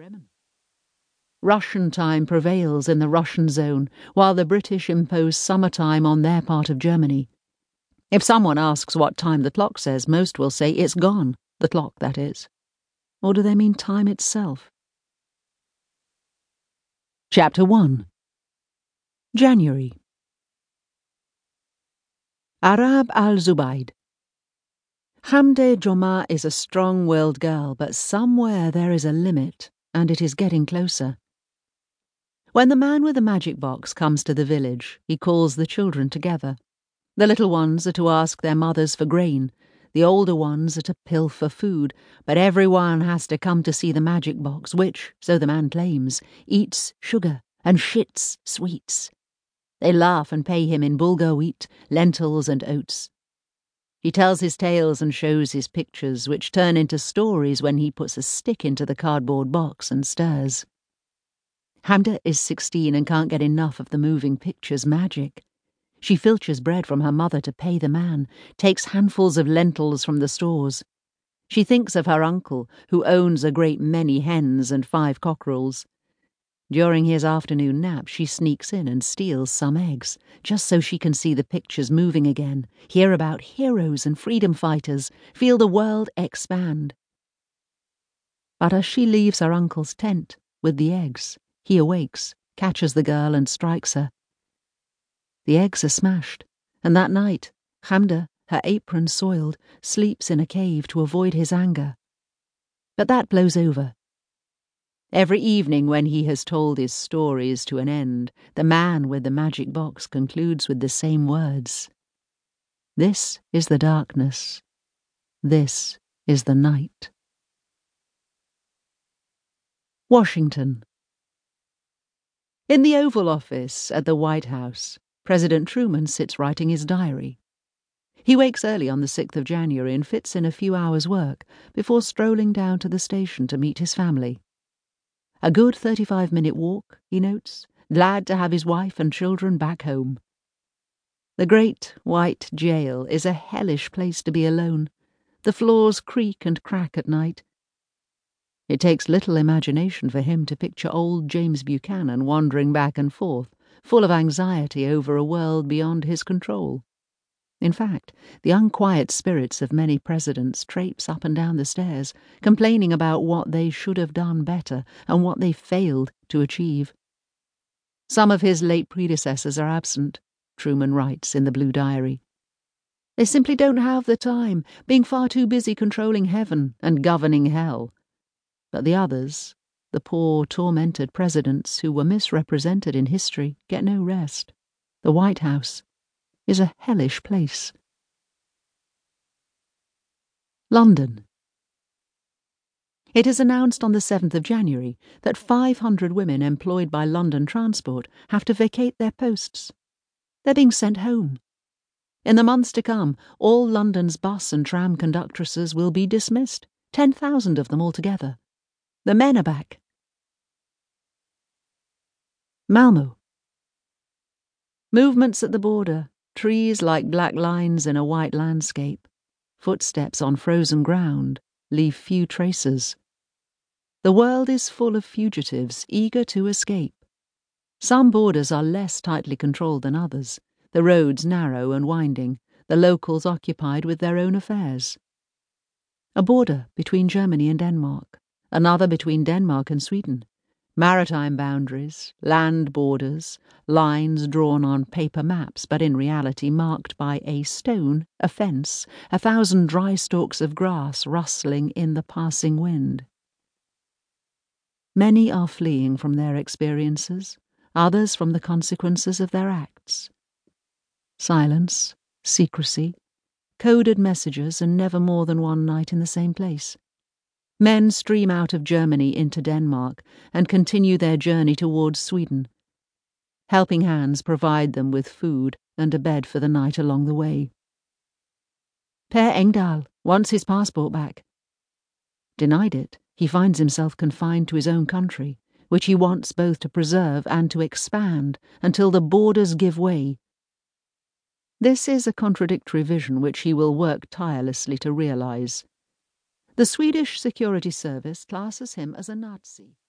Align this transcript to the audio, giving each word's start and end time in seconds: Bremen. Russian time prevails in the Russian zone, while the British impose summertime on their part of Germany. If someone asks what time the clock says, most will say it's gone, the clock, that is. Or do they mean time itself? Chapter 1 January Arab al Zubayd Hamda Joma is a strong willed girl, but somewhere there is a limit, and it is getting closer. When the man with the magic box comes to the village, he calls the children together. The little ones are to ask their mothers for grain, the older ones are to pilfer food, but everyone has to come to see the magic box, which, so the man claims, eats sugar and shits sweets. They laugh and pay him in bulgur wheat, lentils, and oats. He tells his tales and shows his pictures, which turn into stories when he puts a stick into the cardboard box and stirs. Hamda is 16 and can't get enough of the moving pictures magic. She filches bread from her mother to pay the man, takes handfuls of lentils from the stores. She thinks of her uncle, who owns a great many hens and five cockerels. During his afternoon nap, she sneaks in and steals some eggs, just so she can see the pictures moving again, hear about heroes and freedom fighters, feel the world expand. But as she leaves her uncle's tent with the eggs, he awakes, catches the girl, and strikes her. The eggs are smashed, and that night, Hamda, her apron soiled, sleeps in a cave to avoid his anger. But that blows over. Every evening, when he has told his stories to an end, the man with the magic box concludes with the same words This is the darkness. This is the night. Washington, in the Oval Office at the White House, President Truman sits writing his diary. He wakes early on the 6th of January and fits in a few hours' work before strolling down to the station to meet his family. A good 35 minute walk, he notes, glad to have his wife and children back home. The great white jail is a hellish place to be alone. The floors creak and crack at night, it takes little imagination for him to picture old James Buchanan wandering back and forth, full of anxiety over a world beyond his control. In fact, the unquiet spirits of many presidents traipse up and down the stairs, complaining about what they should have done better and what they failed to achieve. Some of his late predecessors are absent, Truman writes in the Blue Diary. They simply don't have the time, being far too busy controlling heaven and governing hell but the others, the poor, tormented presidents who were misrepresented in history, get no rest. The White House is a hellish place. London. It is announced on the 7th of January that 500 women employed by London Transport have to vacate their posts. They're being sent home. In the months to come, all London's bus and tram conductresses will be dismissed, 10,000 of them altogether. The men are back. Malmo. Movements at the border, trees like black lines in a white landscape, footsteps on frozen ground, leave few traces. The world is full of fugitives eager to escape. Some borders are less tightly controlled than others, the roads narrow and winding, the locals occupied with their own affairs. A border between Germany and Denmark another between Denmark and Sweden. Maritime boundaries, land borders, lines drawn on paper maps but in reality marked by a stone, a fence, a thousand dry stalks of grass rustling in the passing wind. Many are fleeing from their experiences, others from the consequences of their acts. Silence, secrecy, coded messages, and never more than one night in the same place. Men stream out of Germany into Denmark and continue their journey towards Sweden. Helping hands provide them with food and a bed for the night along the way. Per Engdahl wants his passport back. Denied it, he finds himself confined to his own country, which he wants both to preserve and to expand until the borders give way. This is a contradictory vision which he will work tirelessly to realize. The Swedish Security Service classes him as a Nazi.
Bremen. 0.00 0.30
Russian 1.42 1.90
time 1.90 2.24
prevails 2.24 2.88
in 2.88 3.00
the 3.00 3.08
Russian 3.10 3.50
zone, 3.50 3.90
while 4.14 4.32
the 4.32 4.46
British 4.46 4.88
impose 4.88 5.36
summertime 5.36 6.06
on 6.06 6.22
their 6.22 6.40
part 6.40 6.70
of 6.70 6.78
Germany. 6.78 7.28
If 8.10 8.22
someone 8.22 8.56
asks 8.56 8.96
what 8.96 9.18
time 9.18 9.42
the 9.42 9.50
clock 9.50 9.76
says, 9.76 10.08
most 10.08 10.38
will 10.38 10.48
say 10.48 10.70
it's 10.70 10.94
gone, 10.94 11.36
the 11.58 11.68
clock, 11.68 11.92
that 11.98 12.16
is. 12.16 12.48
Or 13.20 13.34
do 13.34 13.42
they 13.42 13.54
mean 13.54 13.74
time 13.74 14.08
itself? 14.08 14.70
Chapter 17.30 17.66
1 17.66 18.06
January 19.36 19.92
Arab 22.62 23.10
al 23.12 23.36
Zubayd 23.36 23.90
Hamda 25.24 25.76
Joma 25.76 26.24
is 26.30 26.46
a 26.46 26.50
strong 26.50 27.06
willed 27.06 27.38
girl, 27.38 27.74
but 27.74 27.94
somewhere 27.94 28.70
there 28.70 28.92
is 28.92 29.04
a 29.04 29.12
limit, 29.12 29.70
and 29.94 30.10
it 30.10 30.20
is 30.20 30.34
getting 30.34 30.66
closer. 30.66 31.16
When 32.52 32.68
the 32.68 32.76
man 32.76 33.02
with 33.02 33.14
the 33.14 33.20
magic 33.20 33.60
box 33.60 33.92
comes 33.92 34.24
to 34.24 34.34
the 34.34 34.44
village, 34.44 35.00
he 35.06 35.16
calls 35.16 35.56
the 35.56 35.66
children 35.66 36.10
together. 36.10 36.56
The 37.16 37.26
little 37.26 37.50
ones 37.50 37.86
are 37.86 37.92
to 37.92 38.08
ask 38.08 38.42
their 38.42 38.54
mothers 38.54 38.94
for 38.94 39.04
grain, 39.04 39.52
the 39.92 40.04
older 40.04 40.36
ones 40.36 40.78
are 40.78 40.82
to 40.82 40.94
pilfer 41.04 41.48
food, 41.48 41.92
but 42.24 42.38
everyone 42.38 43.00
has 43.00 43.26
to 43.26 43.38
come 43.38 43.62
to 43.64 43.72
see 43.72 43.90
the 43.90 44.00
magic 44.00 44.40
box, 44.40 44.72
which, 44.74 45.12
so 45.20 45.36
the 45.36 45.48
man 45.48 45.68
claims, 45.68 46.20
eats 46.46 46.94
sugar 47.00 47.42
and 47.64 47.78
shits 47.78 48.36
sweets. 48.44 49.10
They 49.80 49.92
laugh 49.92 50.30
and 50.30 50.46
pay 50.46 50.66
him 50.66 50.82
in 50.84 50.96
bulgur 50.96 51.34
wheat, 51.34 51.66
lentils, 51.90 52.48
and 52.48 52.62
oats. 52.64 53.10
He 54.00 54.10
tells 54.10 54.40
his 54.40 54.56
tales 54.56 55.02
and 55.02 55.14
shows 55.14 55.52
his 55.52 55.68
pictures, 55.68 56.26
which 56.26 56.52
turn 56.52 56.76
into 56.76 56.98
stories 56.98 57.60
when 57.60 57.76
he 57.76 57.90
puts 57.90 58.16
a 58.16 58.22
stick 58.22 58.64
into 58.64 58.86
the 58.86 58.94
cardboard 58.94 59.52
box 59.52 59.90
and 59.90 60.06
stirs. 60.06 60.64
Hamda 61.84 62.18
is 62.24 62.40
16 62.40 62.94
and 62.94 63.06
can't 63.06 63.28
get 63.28 63.42
enough 63.42 63.78
of 63.78 63.90
the 63.90 63.98
moving 63.98 64.38
pictures 64.38 64.86
magic. 64.86 65.44
She 66.00 66.16
filches 66.16 66.62
bread 66.62 66.86
from 66.86 67.02
her 67.02 67.12
mother 67.12 67.42
to 67.42 67.52
pay 67.52 67.78
the 67.78 67.90
man, 67.90 68.26
takes 68.56 68.86
handfuls 68.86 69.36
of 69.36 69.46
lentils 69.46 70.02
from 70.02 70.18
the 70.18 70.28
stores. 70.28 70.82
She 71.48 71.62
thinks 71.62 71.94
of 71.94 72.06
her 72.06 72.22
uncle, 72.22 72.70
who 72.88 73.04
owns 73.04 73.44
a 73.44 73.52
great 73.52 73.80
many 73.80 74.20
hens 74.20 74.72
and 74.72 74.86
five 74.86 75.20
cockerels. 75.20 75.84
During 76.72 77.04
his 77.04 77.24
afternoon 77.24 77.80
nap, 77.80 78.06
she 78.06 78.26
sneaks 78.26 78.72
in 78.72 78.86
and 78.86 79.02
steals 79.02 79.50
some 79.50 79.76
eggs, 79.76 80.16
just 80.44 80.68
so 80.68 80.78
she 80.78 80.98
can 80.98 81.12
see 81.12 81.34
the 81.34 81.42
pictures 81.42 81.90
moving 81.90 82.28
again, 82.28 82.68
hear 82.86 83.12
about 83.12 83.40
heroes 83.40 84.06
and 84.06 84.16
freedom 84.16 84.54
fighters, 84.54 85.10
feel 85.34 85.58
the 85.58 85.66
world 85.66 86.10
expand. 86.16 86.94
But 88.60 88.72
as 88.72 88.84
she 88.84 89.04
leaves 89.04 89.40
her 89.40 89.52
uncle's 89.52 89.94
tent 89.94 90.36
with 90.62 90.76
the 90.76 90.92
eggs, 90.92 91.38
he 91.64 91.76
awakes, 91.76 92.36
catches 92.56 92.94
the 92.94 93.02
girl, 93.02 93.34
and 93.34 93.48
strikes 93.48 93.94
her. 93.94 94.10
The 95.46 95.58
eggs 95.58 95.82
are 95.82 95.88
smashed, 95.88 96.44
and 96.84 96.94
that 96.94 97.10
night, 97.10 97.50
Hamda, 97.86 98.28
her 98.48 98.60
apron 98.62 99.08
soiled, 99.08 99.56
sleeps 99.82 100.30
in 100.30 100.38
a 100.38 100.46
cave 100.46 100.86
to 100.88 101.00
avoid 101.00 101.34
his 101.34 101.52
anger. 101.52 101.96
But 102.96 103.08
that 103.08 103.28
blows 103.28 103.56
over. 103.56 103.94
Every 105.12 105.40
evening, 105.40 105.86
when 105.88 106.06
he 106.06 106.24
has 106.24 106.44
told 106.44 106.78
his 106.78 106.92
stories 106.92 107.64
to 107.64 107.78
an 107.78 107.88
end, 107.88 108.30
the 108.54 108.62
man 108.62 109.08
with 109.08 109.24
the 109.24 109.30
magic 109.30 109.72
box 109.72 110.06
concludes 110.06 110.68
with 110.68 110.78
the 110.78 110.88
same 110.88 111.26
words 111.26 111.90
This 112.96 113.40
is 113.52 113.66
the 113.66 113.78
darkness. 113.78 114.62
This 115.42 115.98
is 116.26 116.44
the 116.44 116.54
night. 116.54 117.10
Washington, 120.08 120.84
in 122.70 122.82
the 122.82 122.94
Oval 122.94 123.28
Office 123.28 123.90
at 123.90 124.04
the 124.04 124.14
White 124.14 124.44
House, 124.44 124.96
President 125.24 125.66
Truman 125.66 126.06
sits 126.06 126.38
writing 126.38 126.68
his 126.68 126.84
diary. 126.84 127.36
He 128.22 128.36
wakes 128.36 128.64
early 128.64 128.88
on 128.88 129.00
the 129.00 129.08
6th 129.08 129.34
of 129.34 129.42
January 129.42 129.92
and 129.92 130.06
fits 130.06 130.36
in 130.36 130.44
a 130.44 130.52
few 130.52 130.76
hours' 130.76 131.08
work 131.08 131.44
before 131.72 132.00
strolling 132.00 132.52
down 132.52 132.78
to 132.78 132.88
the 132.88 133.00
station 133.00 133.48
to 133.48 133.58
meet 133.58 133.80
his 133.80 133.92
family. 133.92 134.38
A 135.42 135.50
good 135.50 135.74
35 135.74 136.32
minute 136.32 136.56
walk, 136.56 137.00
he 137.08 137.20
notes, 137.20 137.66
glad 137.92 138.26
to 138.26 138.36
have 138.36 138.52
his 138.52 138.66
wife 138.66 139.00
and 139.00 139.12
children 139.12 139.58
back 139.58 139.82
home. 139.82 140.18
The 141.36 141.46
great 141.46 141.94
white 142.04 142.50
jail 142.54 143.06
is 143.06 143.24
a 143.24 143.32
hellish 143.32 143.90
place 143.90 144.22
to 144.22 144.32
be 144.32 144.44
alone. 144.44 144.90
The 145.42 145.52
floors 145.52 146.00
creak 146.00 146.44
and 146.44 146.62
crack 146.62 146.98
at 146.98 147.08
night, 147.08 147.42
it 148.70 148.78
takes 148.78 149.08
little 149.08 149.36
imagination 149.36 150.10
for 150.10 150.20
him 150.20 150.46
to 150.46 150.56
picture 150.56 150.88
old 150.92 151.28
James 151.28 151.64
Buchanan 151.64 152.24
wandering 152.24 152.72
back 152.72 152.98
and 152.98 153.12
forth, 153.12 153.52
full 153.82 154.04
of 154.04 154.12
anxiety 154.12 154.86
over 154.86 155.16
a 155.16 155.24
world 155.24 155.66
beyond 155.66 156.04
his 156.04 156.22
control. 156.22 156.84
In 157.60 157.72
fact, 157.72 158.12
the 158.42 158.50
unquiet 158.50 159.10
spirits 159.10 159.60
of 159.60 159.72
many 159.72 159.98
presidents 159.98 160.64
traipse 160.64 161.08
up 161.08 161.24
and 161.24 161.36
down 161.36 161.56
the 161.56 161.64
stairs, 161.64 162.14
complaining 162.42 162.92
about 162.92 163.22
what 163.22 163.52
they 163.52 163.70
should 163.70 163.96
have 163.96 164.14
done 164.14 164.44
better 164.44 164.84
and 165.06 165.22
what 165.22 165.40
they 165.40 165.52
failed 165.52 166.12
to 166.28 166.40
achieve. 166.40 166.94
Some 168.08 168.30
of 168.30 168.40
his 168.40 168.62
late 168.62 168.88
predecessors 168.88 169.58
are 169.58 169.68
absent, 169.68 170.20
Truman 170.56 170.94
writes 170.94 171.34
in 171.34 171.44
the 171.44 171.52
Blue 171.52 171.72
Diary. 171.72 172.22
They 173.16 173.24
simply 173.24 173.54
don't 173.54 173.76
have 173.76 174.06
the 174.06 174.16
time, 174.16 174.64
being 174.86 175.04
far 175.04 175.28
too 175.28 175.46
busy 175.46 175.74
controlling 175.74 176.26
heaven 176.26 176.74
and 176.80 177.02
governing 177.02 177.46
hell 177.46 177.92
but 178.70 178.84
the 178.84 178.94
others, 178.94 179.54
the 179.92 180.00
poor, 180.00 180.46
tormented 180.46 181.12
presidents 181.12 181.80
who 181.80 181.92
were 181.92 182.04
misrepresented 182.04 182.94
in 182.94 183.06
history, 183.06 183.56
get 183.68 183.82
no 183.82 184.02
rest. 184.02 184.52
The 185.02 185.12
White 185.12 185.40
House 185.40 185.82
is 186.50 186.58
a 186.58 186.74
hellish 186.78 187.22
place. 187.22 187.72
London. 190.68 191.24
It 193.14 193.24
is 193.24 193.38
announced 193.38 193.84
on 193.84 193.92
the 193.92 194.00
7th 194.00 194.34
of 194.34 194.42
January 194.42 194.98
that 195.22 195.36
500 195.36 196.10
women 196.10 196.42
employed 196.42 196.90
by 196.90 197.04
London 197.04 197.46
Transport 197.46 198.08
have 198.30 198.44
to 198.46 198.52
vacate 198.52 198.98
their 198.98 199.12
posts. 199.12 199.70
They're 200.44 200.52
being 200.52 200.72
sent 200.72 200.96
home. 200.96 201.38
In 202.24 202.34
the 202.34 202.42
months 202.42 202.72
to 202.72 202.82
come, 202.82 203.16
all 203.38 203.64
London's 203.64 204.16
bus 204.16 204.52
and 204.52 204.66
tram 204.66 204.96
conductresses 204.96 205.72
will 205.72 205.92
be 205.92 206.04
dismissed, 206.04 206.66
10,000 206.92 207.60
of 207.60 207.68
them 207.68 207.80
altogether. 207.80 208.38
The 209.04 209.14
men 209.14 209.38
are 209.38 209.44
back. 209.44 209.78
Malmo. 212.68 213.16
Movements 214.90 215.44
at 215.44 215.52
the 215.52 215.60
border, 215.60 216.10
trees 216.34 216.82
like 216.82 217.10
black 217.10 217.34
lines 217.34 217.86
in 217.86 217.96
a 217.96 218.04
white 218.04 218.34
landscape, 218.34 219.06
footsteps 219.58 220.22
on 220.22 220.36
frozen 220.36 220.82
ground, 220.82 221.40
leave 221.70 221.94
few 221.94 222.26
traces. 222.26 222.96
The 224.02 224.12
world 224.12 224.48
is 224.48 224.68
full 224.68 224.96
of 224.96 225.04
fugitives 225.04 225.84
eager 225.88 226.24
to 226.24 226.46
escape. 226.46 226.94
Some 227.80 228.10
borders 228.10 228.50
are 228.50 228.62
less 228.62 229.00
tightly 229.00 229.36
controlled 229.36 229.82
than 229.82 229.94
others, 229.94 230.40
the 230.72 230.82
roads 230.82 231.24
narrow 231.26 231.72
and 231.72 231.86
winding, 231.86 232.38
the 232.68 232.76
locals 232.76 233.26
occupied 233.26 233.84
with 233.84 233.98
their 233.98 234.16
own 234.16 234.34
affairs. 234.34 234.98
A 236.14 236.22
border 236.22 236.68
between 236.74 237.08
Germany 237.08 237.48
and 237.48 237.58
Denmark 237.58 238.20
another 238.52 238.86
between 238.86 239.24
Denmark 239.24 239.70
and 239.70 239.82
Sweden. 239.82 240.24
Maritime 240.80 241.36
boundaries, 241.36 242.14
land 242.22 242.72
borders, 242.72 243.38
lines 243.66 244.26
drawn 244.26 244.64
on 244.64 244.86
paper 244.86 245.22
maps 245.22 245.66
but 245.66 245.82
in 245.82 245.94
reality 245.94 246.48
marked 246.48 246.96
by 246.96 247.20
a 247.26 247.42
stone, 247.42 248.06
a 248.18 248.28
fence, 248.28 248.86
a 249.12 249.18
thousand 249.18 249.68
dry 249.68 249.94
stalks 249.94 250.40
of 250.40 250.54
grass 250.54 251.06
rustling 251.06 251.68
in 251.72 251.92
the 251.92 252.02
passing 252.02 252.56
wind. 252.56 253.04
Many 254.96 255.30
are 255.30 255.46
fleeing 255.46 255.98
from 255.98 256.14
their 256.14 256.34
experiences, 256.34 257.36
others 257.74 258.14
from 258.14 258.30
the 258.30 258.40
consequences 258.40 259.20
of 259.20 259.32
their 259.32 259.50
acts. 259.50 260.08
Silence, 261.18 261.94
secrecy, 262.24 262.94
coded 263.58 263.98
messages, 263.98 264.62
and 264.62 264.78
never 264.78 264.98
more 264.98 265.26
than 265.26 265.42
one 265.42 265.66
night 265.66 265.92
in 265.92 266.00
the 266.00 266.06
same 266.06 266.32
place. 266.32 266.78
Men 267.62 267.90
stream 267.90 268.30
out 268.30 268.54
of 268.54 268.64
Germany 268.64 269.14
into 269.14 269.42
Denmark 269.42 270.02
and 270.32 270.48
continue 270.48 270.96
their 270.96 271.18
journey 271.18 271.54
towards 271.54 271.98
Sweden. 271.98 272.48
Helping 273.50 273.82
hands 273.82 274.22
provide 274.22 274.72
them 274.72 274.90
with 274.90 275.06
food 275.06 275.58
and 275.76 275.92
a 275.92 275.98
bed 275.98 276.24
for 276.24 276.40
the 276.40 276.48
night 276.48 276.78
along 276.78 277.04
the 277.04 277.14
way. 277.14 277.50
Per 279.10 279.30
Engdahl 279.32 279.84
wants 280.04 280.30
his 280.30 280.42
passport 280.42 280.90
back. 280.90 281.22
Denied 282.38 282.74
it, 282.74 282.98
he 283.14 283.26
finds 283.26 283.58
himself 283.58 283.94
confined 283.94 284.48
to 284.48 284.56
his 284.56 284.66
own 284.66 284.86
country, 284.86 285.36
which 285.68 285.84
he 285.84 285.94
wants 285.94 286.32
both 286.32 286.60
to 286.60 286.68
preserve 286.70 287.26
and 287.26 287.50
to 287.50 287.60
expand 287.60 288.38
until 288.62 288.90
the 288.90 289.02
borders 289.02 289.54
give 289.54 289.78
way. 289.78 290.16
This 291.60 291.88
is 291.88 292.06
a 292.06 292.12
contradictory 292.14 292.82
vision 292.82 293.20
which 293.20 293.40
he 293.40 293.52
will 293.52 293.74
work 293.74 294.06
tirelessly 294.08 294.78
to 294.78 294.92
realize. 294.92 295.64
The 296.60 296.66
Swedish 296.66 297.18
Security 297.18 297.70
Service 297.70 298.26
classes 298.26 298.74
him 298.74 298.94
as 298.94 299.08
a 299.08 299.14
Nazi. 299.16 299.78